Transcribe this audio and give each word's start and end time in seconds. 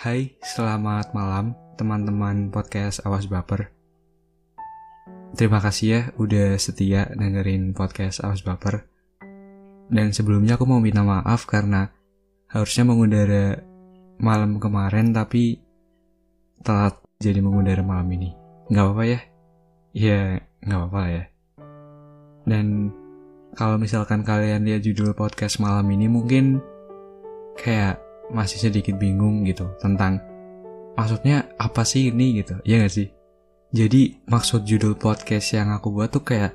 Hai, 0.00 0.32
selamat 0.40 1.12
malam 1.12 1.52
teman-teman 1.76 2.48
podcast 2.48 3.04
Awas 3.04 3.28
Baper. 3.28 3.68
Terima 5.36 5.60
kasih 5.60 5.86
ya 5.92 6.00
udah 6.16 6.56
setia 6.56 7.12
dengerin 7.12 7.76
podcast 7.76 8.24
Awas 8.24 8.40
Baper. 8.40 8.88
Dan 9.92 10.16
sebelumnya 10.16 10.56
aku 10.56 10.64
mau 10.64 10.80
minta 10.80 11.04
maaf 11.04 11.44
karena 11.44 11.92
harusnya 12.48 12.88
mengudara 12.88 13.60
malam 14.16 14.56
kemarin 14.56 15.12
tapi 15.12 15.60
telat 16.64 16.96
jadi 17.20 17.44
mengudara 17.44 17.84
malam 17.84 18.08
ini. 18.08 18.32
Nggak 18.72 18.84
apa-apa 18.88 19.04
ya? 19.04 19.20
Ya, 19.92 20.20
nggak 20.64 20.78
apa-apa 20.80 21.02
ya. 21.12 21.24
Dan 22.48 22.88
kalau 23.52 23.76
misalkan 23.76 24.24
kalian 24.24 24.64
lihat 24.64 24.80
judul 24.80 25.12
podcast 25.12 25.60
malam 25.60 25.84
ini 25.92 26.08
mungkin 26.08 26.64
kayak 27.60 28.09
masih 28.30 28.70
sedikit 28.70 28.96
bingung 28.96 29.42
gitu 29.46 29.70
tentang 29.82 30.22
maksudnya 30.94 31.50
apa 31.58 31.82
sih 31.86 32.10
ini 32.10 32.42
gitu 32.42 32.58
ya 32.62 32.82
gak 32.82 32.94
sih 32.94 33.08
jadi 33.70 34.18
maksud 34.26 34.66
judul 34.66 34.98
podcast 34.98 35.54
yang 35.54 35.70
aku 35.70 35.94
buat 35.94 36.10
tuh 36.10 36.22
kayak 36.26 36.54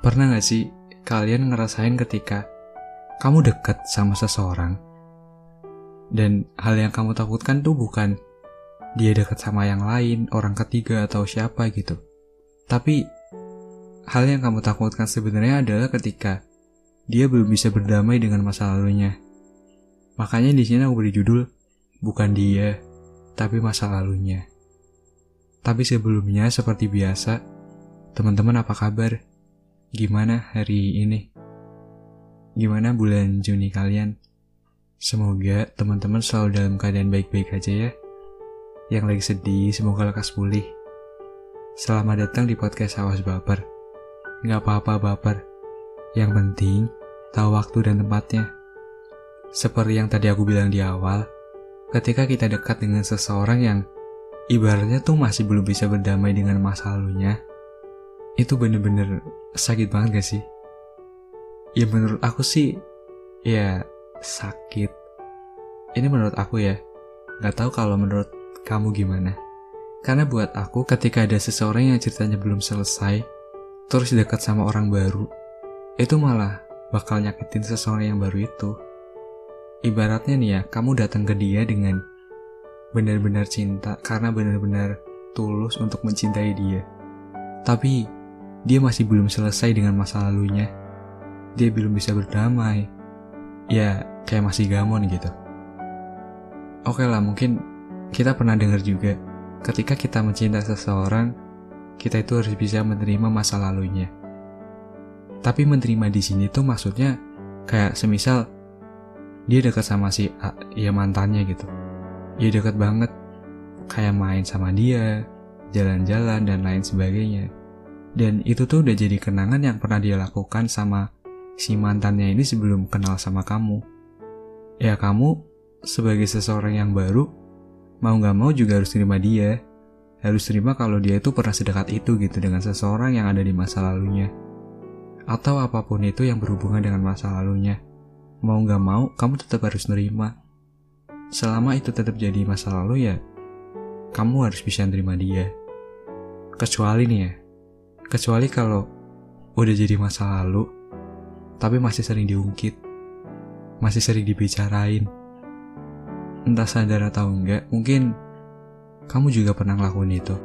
pernah 0.00 0.32
gak 0.32 0.44
sih 0.44 0.68
kalian 1.04 1.52
ngerasain 1.52 1.96
ketika 1.96 2.48
kamu 3.20 3.44
deket 3.52 3.82
sama 3.88 4.16
seseorang 4.16 4.76
dan 6.12 6.44
hal 6.60 6.76
yang 6.76 6.92
kamu 6.92 7.16
takutkan 7.16 7.64
tuh 7.64 7.72
bukan 7.72 8.20
dia 8.92 9.16
deket 9.16 9.40
sama 9.40 9.64
yang 9.64 9.80
lain, 9.80 10.28
orang 10.36 10.52
ketiga 10.52 11.08
atau 11.08 11.24
siapa 11.24 11.72
gitu. 11.72 11.96
Tapi 12.68 13.08
hal 14.08 14.24
yang 14.28 14.44
kamu 14.44 14.60
takutkan 14.60 15.08
sebenarnya 15.08 15.64
adalah 15.64 15.88
ketika 15.88 16.44
dia 17.08 17.24
belum 17.26 17.48
bisa 17.48 17.72
berdamai 17.72 18.20
dengan 18.20 18.44
masa 18.44 18.68
lalunya. 18.76 19.16
Makanya 20.20 20.52
di 20.52 20.64
sini 20.66 20.84
aku 20.84 21.00
beri 21.00 21.12
judul 21.12 21.48
bukan 22.04 22.36
dia, 22.36 22.76
tapi 23.32 23.62
masa 23.62 23.88
lalunya. 23.88 24.44
Tapi 25.62 25.86
sebelumnya 25.86 26.50
seperti 26.50 26.90
biasa, 26.90 27.40
teman-teman 28.12 28.60
apa 28.60 28.74
kabar? 28.74 29.22
Gimana 29.92 30.52
hari 30.52 31.00
ini? 31.00 31.30
Gimana 32.52 32.92
bulan 32.92 33.40
Juni 33.40 33.72
kalian? 33.72 34.18
Semoga 35.00 35.66
teman-teman 35.72 36.20
selalu 36.20 36.48
dalam 36.60 36.74
keadaan 36.76 37.08
baik-baik 37.08 37.54
aja 37.56 37.88
ya. 37.88 37.90
Yang 38.92 39.04
lagi 39.08 39.22
sedih, 39.22 39.72
semoga 39.72 40.04
lekas 40.04 40.36
pulih. 40.36 40.64
Selamat 41.72 42.28
datang 42.28 42.44
di 42.44 42.52
podcast 42.52 43.00
Awas 43.00 43.24
Baper. 43.24 43.64
Gak 44.44 44.60
apa-apa 44.60 45.00
baper. 45.00 45.40
Yang 46.12 46.30
penting, 46.36 46.80
tahu 47.32 47.56
waktu 47.56 47.78
dan 47.88 48.04
tempatnya. 48.04 48.61
Seperti 49.52 50.00
yang 50.00 50.08
tadi 50.08 50.32
aku 50.32 50.48
bilang 50.48 50.72
di 50.72 50.80
awal, 50.80 51.28
ketika 51.92 52.24
kita 52.24 52.48
dekat 52.48 52.80
dengan 52.80 53.04
seseorang 53.04 53.60
yang 53.60 53.78
ibaratnya 54.48 55.04
tuh 55.04 55.12
masih 55.12 55.44
belum 55.44 55.60
bisa 55.60 55.92
berdamai 55.92 56.32
dengan 56.32 56.56
masa 56.56 56.96
lalunya, 56.96 57.36
itu 58.40 58.56
bener-bener 58.56 59.20
sakit 59.52 59.92
banget 59.92 60.08
gak 60.16 60.26
sih? 60.26 60.42
Ya 61.76 61.84
menurut 61.84 62.24
aku 62.24 62.40
sih, 62.40 62.80
ya 63.44 63.84
sakit. 64.24 64.88
Ini 66.00 66.08
menurut 66.08 66.32
aku 66.40 66.64
ya, 66.64 66.80
gak 67.44 67.60
tahu 67.60 67.70
kalau 67.76 68.00
menurut 68.00 68.32
kamu 68.64 68.88
gimana. 68.96 69.36
Karena 70.00 70.24
buat 70.24 70.56
aku 70.56 70.88
ketika 70.88 71.28
ada 71.28 71.36
seseorang 71.36 71.92
yang 71.92 72.00
ceritanya 72.00 72.40
belum 72.40 72.64
selesai, 72.64 73.20
terus 73.92 74.16
dekat 74.16 74.40
sama 74.40 74.64
orang 74.64 74.88
baru, 74.88 75.28
itu 76.00 76.16
malah 76.16 76.64
bakal 76.88 77.20
nyakitin 77.20 77.62
seseorang 77.68 78.16
yang 78.16 78.18
baru 78.18 78.48
itu. 78.48 78.91
Ibaratnya 79.82 80.38
nih 80.38 80.50
ya, 80.54 80.60
kamu 80.70 80.94
datang 80.94 81.26
ke 81.26 81.34
dia 81.34 81.66
dengan 81.66 81.98
benar-benar 82.94 83.50
cinta 83.50 83.98
karena 83.98 84.30
benar-benar 84.30 84.94
tulus 85.34 85.74
untuk 85.82 86.06
mencintai 86.06 86.54
dia. 86.54 86.86
Tapi 87.66 88.06
dia 88.62 88.78
masih 88.78 89.10
belum 89.10 89.26
selesai 89.26 89.74
dengan 89.74 89.98
masa 89.98 90.22
lalunya. 90.22 90.70
Dia 91.58 91.74
belum 91.74 91.98
bisa 91.98 92.14
berdamai. 92.14 92.86
Ya, 93.66 94.06
kayak 94.22 94.54
masih 94.54 94.70
gamon 94.70 95.10
gitu. 95.10 95.26
Oke 96.86 97.02
lah, 97.02 97.18
mungkin 97.18 97.58
kita 98.14 98.38
pernah 98.38 98.54
dengar 98.54 98.78
juga 98.86 99.18
ketika 99.66 99.98
kita 99.98 100.22
mencintai 100.22 100.62
seseorang, 100.62 101.34
kita 101.98 102.22
itu 102.22 102.38
harus 102.38 102.54
bisa 102.54 102.86
menerima 102.86 103.26
masa 103.30 103.58
lalunya. 103.58 104.10
Tapi 105.42 105.66
menerima 105.66 106.06
di 106.06 106.22
sini 106.22 106.46
tuh 106.46 106.62
maksudnya 106.62 107.18
kayak 107.66 107.98
semisal 107.98 108.46
dia 109.50 109.58
dekat 109.58 109.82
sama 109.82 110.06
si 110.14 110.30
A, 110.38 110.54
ya 110.78 110.94
mantannya 110.94 111.42
gitu. 111.46 111.66
Dia 112.38 112.50
dekat 112.54 112.78
banget, 112.78 113.10
kayak 113.90 114.14
main 114.14 114.46
sama 114.46 114.70
dia, 114.70 115.26
jalan-jalan 115.74 116.46
dan 116.46 116.62
lain 116.62 116.82
sebagainya. 116.82 117.50
Dan 118.12 118.44
itu 118.46 118.68
tuh 118.68 118.84
udah 118.84 118.94
jadi 118.94 119.18
kenangan 119.18 119.60
yang 119.64 119.76
pernah 119.82 119.98
dia 119.98 120.20
lakukan 120.20 120.68
sama 120.68 121.10
si 121.58 121.74
mantannya 121.74 122.30
ini 122.30 122.44
sebelum 122.44 122.86
kenal 122.86 123.18
sama 123.18 123.42
kamu. 123.42 123.82
Ya 124.78 124.94
kamu 124.94 125.42
sebagai 125.82 126.28
seseorang 126.28 126.78
yang 126.78 126.90
baru, 126.94 127.26
mau 127.98 128.14
gak 128.20 128.36
mau 128.36 128.50
juga 128.54 128.78
harus 128.78 128.92
terima 128.94 129.18
dia. 129.18 129.58
Harus 130.22 130.46
terima 130.46 130.78
kalau 130.78 131.02
dia 131.02 131.18
itu 131.18 131.34
pernah 131.34 131.50
sedekat 131.50 131.90
itu 131.90 132.14
gitu 132.14 132.38
dengan 132.38 132.62
seseorang 132.62 133.18
yang 133.18 133.26
ada 133.26 133.42
di 133.42 133.50
masa 133.50 133.82
lalunya. 133.82 134.30
Atau 135.26 135.58
apa 135.58 135.82
pun 135.82 136.06
itu 136.06 136.22
yang 136.22 136.38
berhubungan 136.38 136.78
dengan 136.78 137.02
masa 137.02 137.26
lalunya 137.34 137.82
mau 138.42 138.58
gak 138.66 138.82
mau 138.82 139.14
kamu 139.14 139.38
tetap 139.38 139.62
harus 139.62 139.86
nerima. 139.86 140.34
Selama 141.32 141.78
itu 141.78 141.94
tetap 141.94 142.18
jadi 142.18 142.42
masa 142.44 142.74
lalu 142.74 143.08
ya, 143.08 143.16
kamu 144.12 144.50
harus 144.50 144.60
bisa 144.60 144.82
nerima 144.84 145.14
dia. 145.16 145.48
Kecuali 146.58 147.08
nih 147.08 147.20
ya, 147.22 147.32
kecuali 148.10 148.46
kalau 148.50 148.84
udah 149.56 149.74
jadi 149.74 149.96
masa 149.96 150.42
lalu, 150.42 150.68
tapi 151.56 151.78
masih 151.78 152.04
sering 152.04 152.26
diungkit, 152.28 152.74
masih 153.80 154.02
sering 154.02 154.26
dibicarain. 154.26 155.06
Entah 156.42 156.66
sadar 156.66 157.08
atau 157.08 157.30
enggak, 157.30 157.70
mungkin 157.70 158.12
kamu 159.06 159.30
juga 159.30 159.54
pernah 159.54 159.78
ngelakuin 159.78 160.18
itu. 160.18 160.36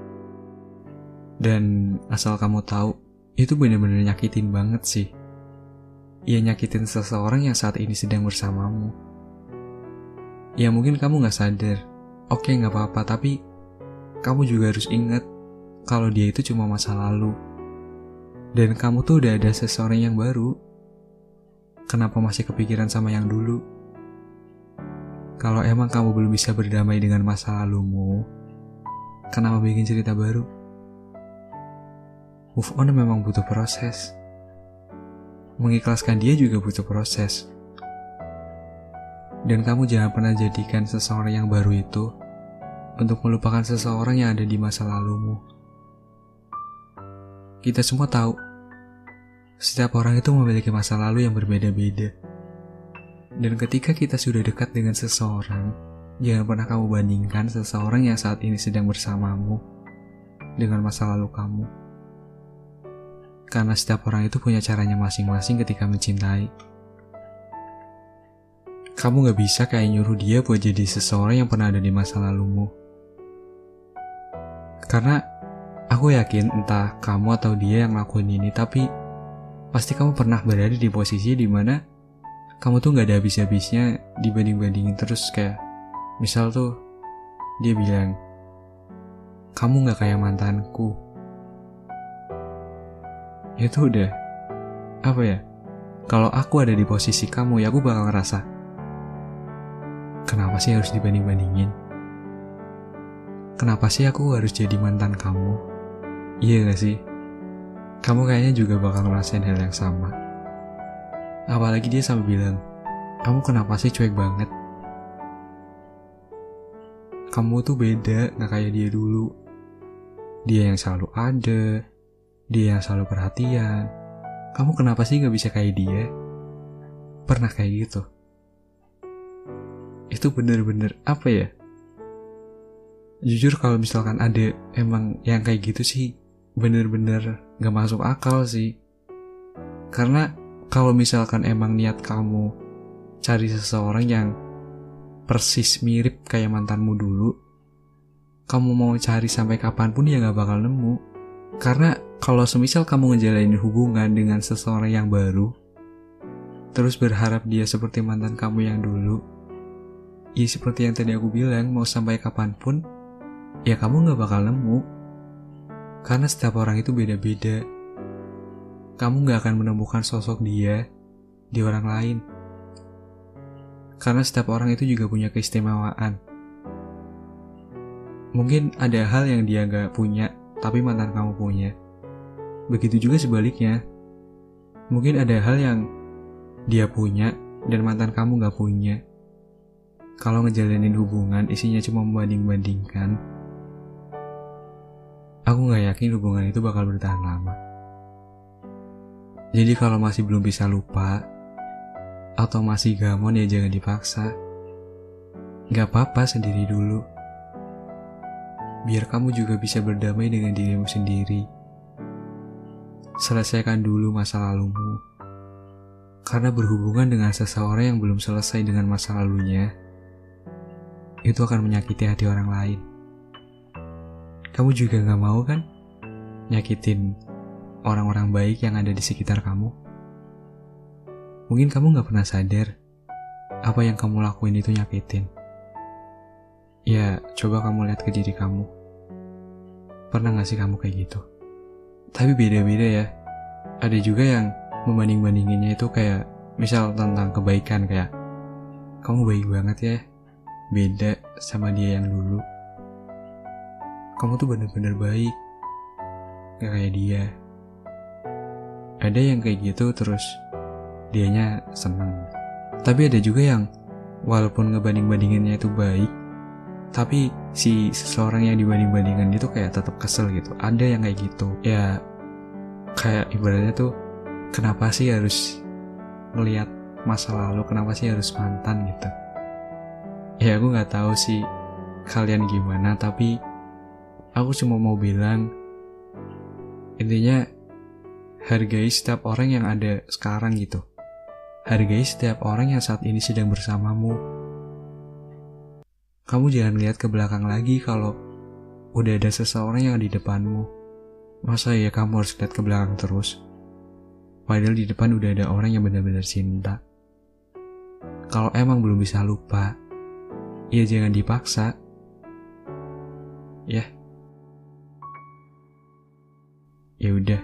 Dan 1.41 1.97
asal 2.13 2.37
kamu 2.37 2.61
tahu, 2.63 2.93
itu 3.35 3.57
bener-bener 3.57 4.05
nyakitin 4.05 4.53
banget 4.53 4.81
sih 4.85 5.07
ia 6.27 6.43
nyakitin 6.43 6.83
seseorang 6.83 7.47
yang 7.47 7.55
saat 7.55 7.79
ini 7.79 7.95
sedang 7.95 8.27
bersamamu. 8.27 8.91
Ya 10.59 10.67
mungkin 10.75 10.99
kamu 10.99 11.23
gak 11.23 11.39
sadar, 11.39 11.79
oke 12.27 12.51
gak 12.51 12.67
apa-apa, 12.67 13.15
tapi 13.15 13.39
kamu 14.19 14.43
juga 14.43 14.75
harus 14.75 14.91
ingat 14.91 15.23
kalau 15.87 16.11
dia 16.11 16.27
itu 16.27 16.51
cuma 16.51 16.67
masa 16.67 16.91
lalu. 16.99 17.31
Dan 18.51 18.75
kamu 18.75 19.07
tuh 19.07 19.23
udah 19.23 19.39
ada 19.39 19.55
seseorang 19.55 20.03
yang 20.03 20.15
baru. 20.19 20.51
Kenapa 21.87 22.19
masih 22.19 22.43
kepikiran 22.43 22.91
sama 22.91 23.15
yang 23.15 23.31
dulu? 23.31 23.63
Kalau 25.39 25.63
emang 25.63 25.87
kamu 25.87 26.11
belum 26.11 26.31
bisa 26.35 26.51
berdamai 26.51 26.99
dengan 26.99 27.23
masa 27.23 27.63
lalumu, 27.63 28.27
kenapa 29.31 29.63
bikin 29.63 29.87
cerita 29.87 30.11
baru? 30.11 30.43
Move 32.51 32.71
on 32.75 32.91
memang 32.91 33.23
butuh 33.23 33.45
proses 33.47 34.11
mengikhlaskan 35.57 36.21
dia 36.21 36.37
juga 36.37 36.61
butuh 36.61 36.85
proses. 36.85 37.49
Dan 39.45 39.61
kamu 39.65 39.89
jangan 39.89 40.13
pernah 40.13 40.33
jadikan 40.33 40.85
seseorang 40.85 41.33
yang 41.43 41.47
baru 41.49 41.73
itu 41.73 42.13
untuk 42.97 43.21
melupakan 43.25 43.61
seseorang 43.61 44.21
yang 44.21 44.29
ada 44.33 44.45
di 44.45 44.57
masa 44.57 44.85
lalumu. 44.85 45.37
Kita 47.61 47.81
semua 47.81 48.09
tahu, 48.09 48.33
setiap 49.57 49.97
orang 49.97 50.21
itu 50.21 50.29
memiliki 50.33 50.69
masa 50.69 50.97
lalu 50.97 51.25
yang 51.25 51.33
berbeda-beda. 51.33 52.13
Dan 53.37 53.53
ketika 53.53 53.93
kita 53.93 54.17
sudah 54.17 54.41
dekat 54.41 54.73
dengan 54.73 54.97
seseorang, 54.97 55.73
jangan 56.17 56.45
pernah 56.45 56.65
kamu 56.65 56.85
bandingkan 56.89 57.45
seseorang 57.49 58.09
yang 58.09 58.17
saat 58.17 58.41
ini 58.41 58.57
sedang 58.57 58.89
bersamamu 58.89 59.61
dengan 60.57 60.81
masa 60.81 61.13
lalu 61.13 61.29
kamu. 61.29 61.86
Karena 63.47 63.73
setiap 63.73 64.03
orang 64.11 64.27
itu 64.27 64.37
punya 64.43 64.59
caranya 64.59 64.99
masing-masing 64.99 65.63
ketika 65.63 65.87
mencintai. 65.87 66.51
Kamu 68.97 69.29
gak 69.29 69.37
bisa 69.37 69.69
kayak 69.69 69.87
nyuruh 69.93 70.17
dia 70.17 70.43
buat 70.43 70.59
jadi 70.59 70.83
seseorang 70.83 71.45
yang 71.45 71.49
pernah 71.49 71.69
ada 71.71 71.79
di 71.79 71.93
masa 71.93 72.19
lalumu. 72.19 72.67
Karena 74.87 75.21
aku 75.87 76.11
yakin 76.11 76.51
entah 76.51 76.97
kamu 76.99 77.37
atau 77.37 77.53
dia 77.53 77.85
yang 77.85 77.95
ngelakuin 77.95 78.29
ini, 78.41 78.49
tapi 78.51 78.89
pasti 79.71 79.93
kamu 79.93 80.15
pernah 80.15 80.41
berada 80.41 80.73
di 80.73 80.89
posisi 80.89 81.35
di 81.37 81.45
mana 81.45 81.77
kamu 82.57 82.81
tuh 82.81 82.89
gak 82.97 83.05
ada 83.05 83.21
habis-habisnya 83.21 84.01
dibanding-bandingin 84.25 84.97
terus 84.97 85.29
kayak 85.29 85.61
misal 86.17 86.49
tuh 86.49 86.73
dia 87.61 87.77
bilang 87.77 88.17
kamu 89.53 89.91
gak 89.91 90.01
kayak 90.01 90.17
mantanku 90.17 90.97
itu 93.57 93.89
udah 93.89 94.09
apa 95.01 95.21
ya 95.21 95.37
kalau 96.05 96.29
aku 96.29 96.61
ada 96.61 96.73
di 96.73 96.85
posisi 96.85 97.25
kamu 97.27 97.65
ya 97.65 97.73
aku 97.73 97.81
bakal 97.81 98.07
ngerasa 98.07 98.57
kenapa 100.27 100.59
sih 100.59 100.75
harus 100.75 100.91
dibanding-bandingin? 100.91 101.71
Kenapa 103.57 103.89
sih 103.89 104.05
aku 104.05 104.37
harus 104.37 104.53
jadi 104.53 104.77
mantan 104.77 105.17
kamu? 105.17 105.57
Iya 106.43 106.69
gak 106.69 106.77
sih? 106.77 107.01
Kamu 108.05 108.29
kayaknya 108.29 108.53
juga 108.53 108.77
bakal 108.77 109.09
ngerasain 109.09 109.41
hal 109.41 109.57
yang 109.57 109.73
sama. 109.73 110.13
Apalagi 111.49 111.89
dia 111.89 112.03
sampai 112.05 112.37
bilang, 112.37 112.61
kamu 113.25 113.39
kenapa 113.41 113.73
sih 113.79 113.89
cuek 113.89 114.13
banget? 114.13 114.45
Kamu 117.33 117.65
tuh 117.65 117.73
beda, 117.73 118.37
gak 118.37 118.49
kayak 118.51 118.75
dia 118.75 118.87
dulu. 118.93 119.33
Dia 120.45 120.69
yang 120.69 120.77
selalu 120.77 121.07
ada, 121.17 121.81
dia 122.47 122.75
yang 122.75 122.81
selalu 122.83 123.05
perhatian. 123.11 123.91
Kamu 124.55 124.71
kenapa 124.73 125.03
sih 125.03 125.19
gak 125.19 125.35
bisa 125.35 125.51
kayak 125.51 125.75
dia? 125.75 126.07
Pernah 127.27 127.51
kayak 127.51 127.71
gitu? 127.87 128.01
Itu 130.07 130.31
bener-bener 130.31 130.95
apa 131.03 131.27
ya? 131.27 131.47
Jujur 133.19 133.59
kalau 133.59 133.75
misalkan 133.75 134.23
ada 134.23 134.55
emang 134.77 135.19
yang 135.27 135.43
kayak 135.43 135.73
gitu 135.73 135.83
sih 135.83 136.15
bener-bener 136.57 137.43
gak 137.59 137.75
masuk 137.75 138.01
akal 138.01 138.47
sih. 138.47 138.79
Karena 139.91 140.31
kalau 140.71 140.95
misalkan 140.95 141.43
emang 141.43 141.75
niat 141.75 141.99
kamu 141.99 142.51
cari 143.19 143.47
seseorang 143.51 144.05
yang 144.07 144.27
persis 145.27 145.83
mirip 145.83 146.23
kayak 146.23 146.47
mantanmu 146.47 146.95
dulu, 146.95 147.29
kamu 148.47 148.71
mau 148.71 148.95
cari 148.95 149.27
sampai 149.27 149.59
kapan 149.59 149.91
pun 149.91 150.07
ya 150.07 150.23
gak 150.23 150.35
bakal 150.39 150.63
nemu. 150.63 151.06
Karena 151.55 151.95
kalau 152.19 152.43
semisal 152.43 152.83
kamu 152.83 153.15
ngejalanin 153.15 153.55
hubungan 153.55 154.11
dengan 154.11 154.43
seseorang 154.43 154.91
yang 154.91 155.07
baru, 155.07 155.55
terus 156.75 156.99
berharap 156.99 157.47
dia 157.47 157.63
seperti 157.63 158.03
mantan 158.03 158.35
kamu 158.35 158.67
yang 158.67 158.83
dulu, 158.83 159.23
ya 160.35 160.45
seperti 160.45 160.85
yang 160.85 160.93
tadi 160.93 161.15
aku 161.15 161.31
bilang, 161.31 161.71
mau 161.71 161.87
sampai 161.87 162.19
kapan 162.19 162.51
pun, 162.53 162.83
ya 163.63 163.79
kamu 163.79 164.13
gak 164.13 164.19
bakal 164.21 164.45
nemu. 164.45 164.79
Karena 166.05 166.29
setiap 166.29 166.61
orang 166.61 166.79
itu 166.79 166.93
beda-beda. 166.93 167.65
Kamu 169.01 169.27
gak 169.27 169.43
akan 169.43 169.55
menemukan 169.59 170.05
sosok 170.05 170.45
dia 170.45 170.85
di 171.49 171.59
orang 171.65 171.85
lain. 171.89 172.17
Karena 173.97 174.21
setiap 174.21 174.53
orang 174.53 174.71
itu 174.71 174.85
juga 174.85 175.09
punya 175.09 175.33
keistimewaan. 175.33 176.21
Mungkin 178.37 178.77
ada 178.77 179.01
hal 179.09 179.25
yang 179.25 179.49
dia 179.49 179.65
gak 179.65 179.97
punya, 179.97 180.29
tapi 180.63 180.81
mantan 180.81 181.13
kamu 181.13 181.31
punya. 181.37 181.71
Begitu 182.67 183.09
juga 183.09 183.17
sebaliknya. 183.21 183.83
Mungkin 184.87 185.19
ada 185.19 185.35
hal 185.43 185.55
yang 185.59 185.79
dia 186.67 186.87
punya, 186.87 187.31
dan 187.67 187.83
mantan 187.83 188.11
kamu 188.15 188.43
gak 188.43 188.55
punya. 188.55 189.03
Kalau 190.17 190.43
ngejalanin 190.43 190.95
hubungan 190.95 191.47
isinya 191.51 191.79
cuma 191.83 192.01
membanding-bandingkan, 192.01 193.19
aku 195.43 195.59
gak 195.71 195.83
yakin 195.93 196.15
hubungan 196.15 196.49
itu 196.49 196.59
bakal 196.63 196.87
bertahan 196.87 197.21
lama. 197.21 197.55
Jadi 199.55 199.73
kalau 199.79 199.99
masih 199.99 200.27
belum 200.27 200.43
bisa 200.43 200.67
lupa, 200.67 201.23
atau 202.37 202.61
masih 202.61 202.95
gamon 202.99 203.39
ya 203.39 203.45
jangan 203.47 203.71
dipaksa. 203.71 204.25
Gak 205.71 205.87
apa-apa 205.91 206.23
sendiri 206.23 206.67
dulu. 206.67 207.16
Biar 208.85 209.09
kamu 209.09 209.33
juga 209.33 209.57
bisa 209.57 209.81
berdamai 209.81 210.29
dengan 210.29 210.53
dirimu 210.53 210.85
sendiri. 210.85 211.47
Selesaikan 213.17 213.81
dulu 213.81 214.13
masa 214.13 214.37
lalumu. 214.37 215.01
Karena 216.27 216.51
berhubungan 216.51 217.07
dengan 217.07 217.31
seseorang 217.31 217.95
yang 217.95 217.99
belum 218.03 218.19
selesai 218.19 218.61
dengan 218.61 218.85
masa 218.85 219.15
lalunya, 219.15 219.71
itu 221.23 221.39
akan 221.39 221.65
menyakiti 221.65 222.03
hati 222.05 222.27
orang 222.27 222.51
lain. 222.51 222.79
Kamu 224.51 224.69
juga 224.75 224.99
gak 225.01 225.21
mau 225.21 225.39
kan? 225.41 225.63
Nyakitin 226.51 227.15
orang-orang 227.87 228.29
baik 228.35 228.61
yang 228.61 228.75
ada 228.75 228.91
di 228.91 228.99
sekitar 228.99 229.39
kamu. 229.39 229.71
Mungkin 231.47 231.71
kamu 231.71 231.95
gak 231.95 232.07
pernah 232.11 232.27
sadar 232.27 232.75
apa 233.63 233.81
yang 233.81 233.95
kamu 233.95 234.19
lakuin 234.21 234.59
itu 234.59 234.75
nyakitin. 234.75 235.36
Ya, 236.87 237.19
coba 237.35 237.67
kamu 237.67 237.91
lihat 237.91 237.99
ke 237.99 238.15
diri 238.15 238.31
kamu. 238.31 238.63
Pernah 240.07 240.39
gak 240.39 240.47
sih 240.47 240.55
kamu 240.55 240.79
kayak 240.79 241.03
gitu? 241.03 241.19
Tapi 242.15 242.31
beda-beda 242.31 243.03
ya. 243.03 243.05
Ada 243.83 243.99
juga 243.99 244.23
yang 244.23 244.55
membanding-bandinginnya 244.87 245.75
itu 245.75 245.91
kayak 245.91 246.23
misal 246.55 246.95
tentang 246.95 247.35
kebaikan 247.35 247.91
kayak 247.91 248.07
kamu 249.03 249.19
baik 249.27 249.45
banget 249.51 249.77
ya. 249.83 249.97
Beda 250.71 251.11
sama 251.43 251.75
dia 251.75 251.99
yang 251.99 252.07
dulu. 252.07 252.39
Kamu 254.23 254.39
tuh 254.39 254.47
bener-bener 254.47 254.95
baik. 254.95 255.35
Gak 256.63 256.71
kayak 256.71 256.91
dia. 256.95 257.23
Ada 259.03 259.19
yang 259.19 259.43
kayak 259.43 259.59
gitu 259.59 259.91
terus 259.91 260.23
dianya 261.11 261.59
seneng. 261.75 262.15
Tapi 262.79 263.11
ada 263.11 263.19
juga 263.19 263.43
yang 263.43 263.67
walaupun 264.23 264.71
ngebanding-bandinginnya 264.71 265.59
itu 265.59 265.67
baik, 265.67 266.26
tapi 266.95 267.29
si 267.53 267.91
seseorang 267.93 268.47
yang 268.47 268.57
dibanding-bandingkan 268.57 269.29
itu 269.33 269.47
kayak 269.51 269.75
tetap 269.75 269.95
kesel 270.01 270.31
gitu. 270.33 270.55
Ada 270.57 270.97
yang 270.97 271.01
kayak 271.03 271.17
gitu. 271.19 271.47
Ya 271.61 271.99
kayak 272.97 273.29
ibaratnya 273.35 273.73
tuh 273.75 273.91
kenapa 274.55 274.89
sih 274.89 275.13
harus 275.13 275.61
ngelihat 276.33 276.69
masa 277.05 277.31
lalu, 277.31 277.63
kenapa 277.63 277.93
sih 277.93 278.09
harus 278.11 278.33
mantan 278.35 278.87
gitu. 278.89 279.09
Ya 280.43 280.57
aku 280.57 280.73
nggak 280.73 280.91
tahu 280.91 281.13
sih 281.17 281.41
kalian 282.07 282.45
gimana, 282.49 282.97
tapi 282.97 283.37
aku 284.33 284.51
cuma 284.53 284.77
mau 284.77 284.97
bilang 284.97 285.49
intinya 286.97 287.45
hargai 288.47 288.89
setiap 288.89 289.27
orang 289.27 289.49
yang 289.53 289.65
ada 289.67 290.01
sekarang 290.09 290.57
gitu. 290.57 290.85
Hargai 291.67 292.05
setiap 292.07 292.47
orang 292.47 292.73
yang 292.73 292.81
saat 292.81 293.03
ini 293.03 293.19
sedang 293.19 293.51
bersamamu. 293.51 294.15
Kamu 296.27 296.51
jangan 296.51 296.75
lihat 296.75 296.99
ke 296.99 297.07
belakang 297.07 297.47
lagi 297.47 297.79
kalau 297.79 298.11
udah 298.91 299.15
ada 299.15 299.31
seseorang 299.31 299.87
yang 299.87 299.95
di 299.95 300.11
depanmu. 300.11 300.67
Masa 301.47 301.71
ya 301.71 301.87
kamu 301.87 302.19
harus 302.19 302.35
lihat 302.35 302.51
ke 302.51 302.59
belakang 302.59 302.99
terus? 302.99 303.39
Padahal 304.43 304.75
di 304.75 304.83
depan 304.83 305.15
udah 305.15 305.31
ada 305.31 305.47
orang 305.47 305.71
yang 305.71 305.87
benar-benar 305.87 306.27
cinta. 306.27 306.83
Kalau 308.27 308.51
emang 308.51 308.83
belum 308.83 308.99
bisa 308.99 309.23
lupa, 309.23 309.71
ya 310.67 310.83
jangan 310.83 311.15
dipaksa. 311.15 311.79
Ya. 313.63 313.87
Ya 316.99 317.15
udah. 317.15 317.39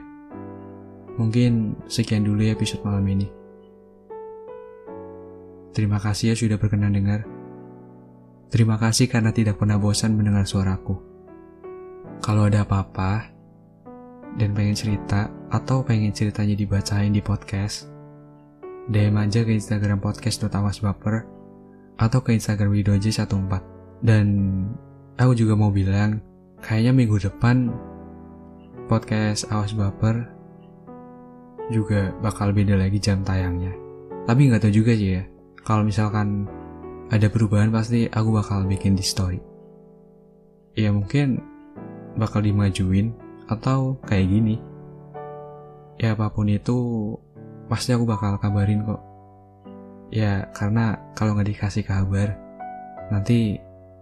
Mungkin 1.15 1.79
sekian 1.87 2.27
dulu 2.27 2.43
ya 2.43 2.51
episode 2.51 2.83
malam 2.83 3.07
ini. 3.07 3.31
Terima 5.71 6.03
kasih 6.03 6.31
ya 6.31 6.35
sudah 6.35 6.59
berkenan 6.59 6.99
dengar. 6.99 7.32
Terima 8.53 8.77
kasih 8.77 9.09
karena 9.09 9.33
tidak 9.33 9.57
pernah 9.57 9.81
bosan 9.81 10.13
mendengar 10.13 10.45
suaraku. 10.45 10.93
Kalau 12.21 12.45
ada 12.45 12.61
apa-apa 12.61 13.33
dan 14.37 14.53
pengen 14.53 14.77
cerita 14.77 15.25
atau 15.49 15.81
pengen 15.81 16.13
ceritanya 16.13 16.53
dibacain 16.53 17.09
di 17.09 17.17
podcast, 17.17 17.89
DM 18.93 19.17
aja 19.17 19.41
ke 19.41 19.57
Instagram 19.57 19.97
podcast.awasbaper 19.97 21.25
atau 21.97 22.19
ke 22.21 22.37
Instagram 22.37 22.77
widoji14. 22.77 24.05
Dan 24.05 24.25
aku 25.17 25.33
juga 25.33 25.57
mau 25.57 25.73
bilang, 25.73 26.21
kayaknya 26.61 26.93
minggu 26.93 27.25
depan 27.25 27.73
podcast 28.85 29.49
Awas 29.49 29.73
Baper 29.73 30.29
juga 31.73 32.13
bakal 32.21 32.53
beda 32.53 32.77
lagi 32.77 33.01
jam 33.01 33.25
tayangnya. 33.25 33.73
Tapi 34.29 34.45
nggak 34.45 34.69
tahu 34.69 34.73
juga 34.77 34.93
sih 34.93 35.17
ya 35.17 35.25
kalau 35.65 35.81
misalkan 35.87 36.45
ada 37.11 37.27
perubahan 37.27 37.73
pasti 37.73 38.07
aku 38.07 38.29
bakal 38.35 38.63
bikin 38.67 38.95
di 38.95 39.03
story. 39.03 39.39
Ya 40.77 40.89
mungkin 40.93 41.41
bakal 42.15 42.45
dimajuin 42.45 43.11
atau 43.49 43.99
kayak 44.07 44.27
gini. 44.29 44.55
Ya 45.99 46.15
apa 46.17 46.31
pun 46.31 46.49
itu 46.49 46.77
pasti 47.67 47.91
aku 47.91 48.07
bakal 48.07 48.39
kabarin 48.39 48.85
kok. 48.85 49.01
Ya 50.13 50.47
karena 50.53 50.99
kalau 51.17 51.33
nggak 51.33 51.49
dikasih 51.57 51.83
kabar 51.83 52.37
nanti 53.09 53.59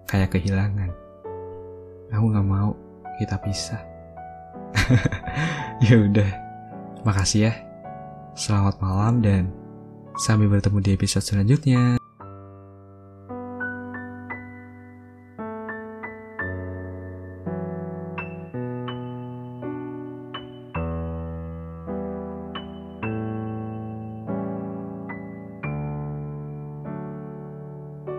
kayak 0.07 0.35
kehilangan. 0.37 0.91
Aku 2.11 2.25
nggak 2.27 2.47
mau 2.47 2.75
kita 3.17 3.39
pisah. 3.39 3.81
ya 5.87 5.95
udah, 5.99 6.31
makasih 7.07 7.51
ya. 7.51 7.53
Selamat 8.35 8.79
malam 8.79 9.19
dan 9.19 9.51
Sampai 10.17 10.47
bertemu 10.51 10.77
di 10.83 10.89
episode 10.93 11.23
selanjutnya. 11.23 12.00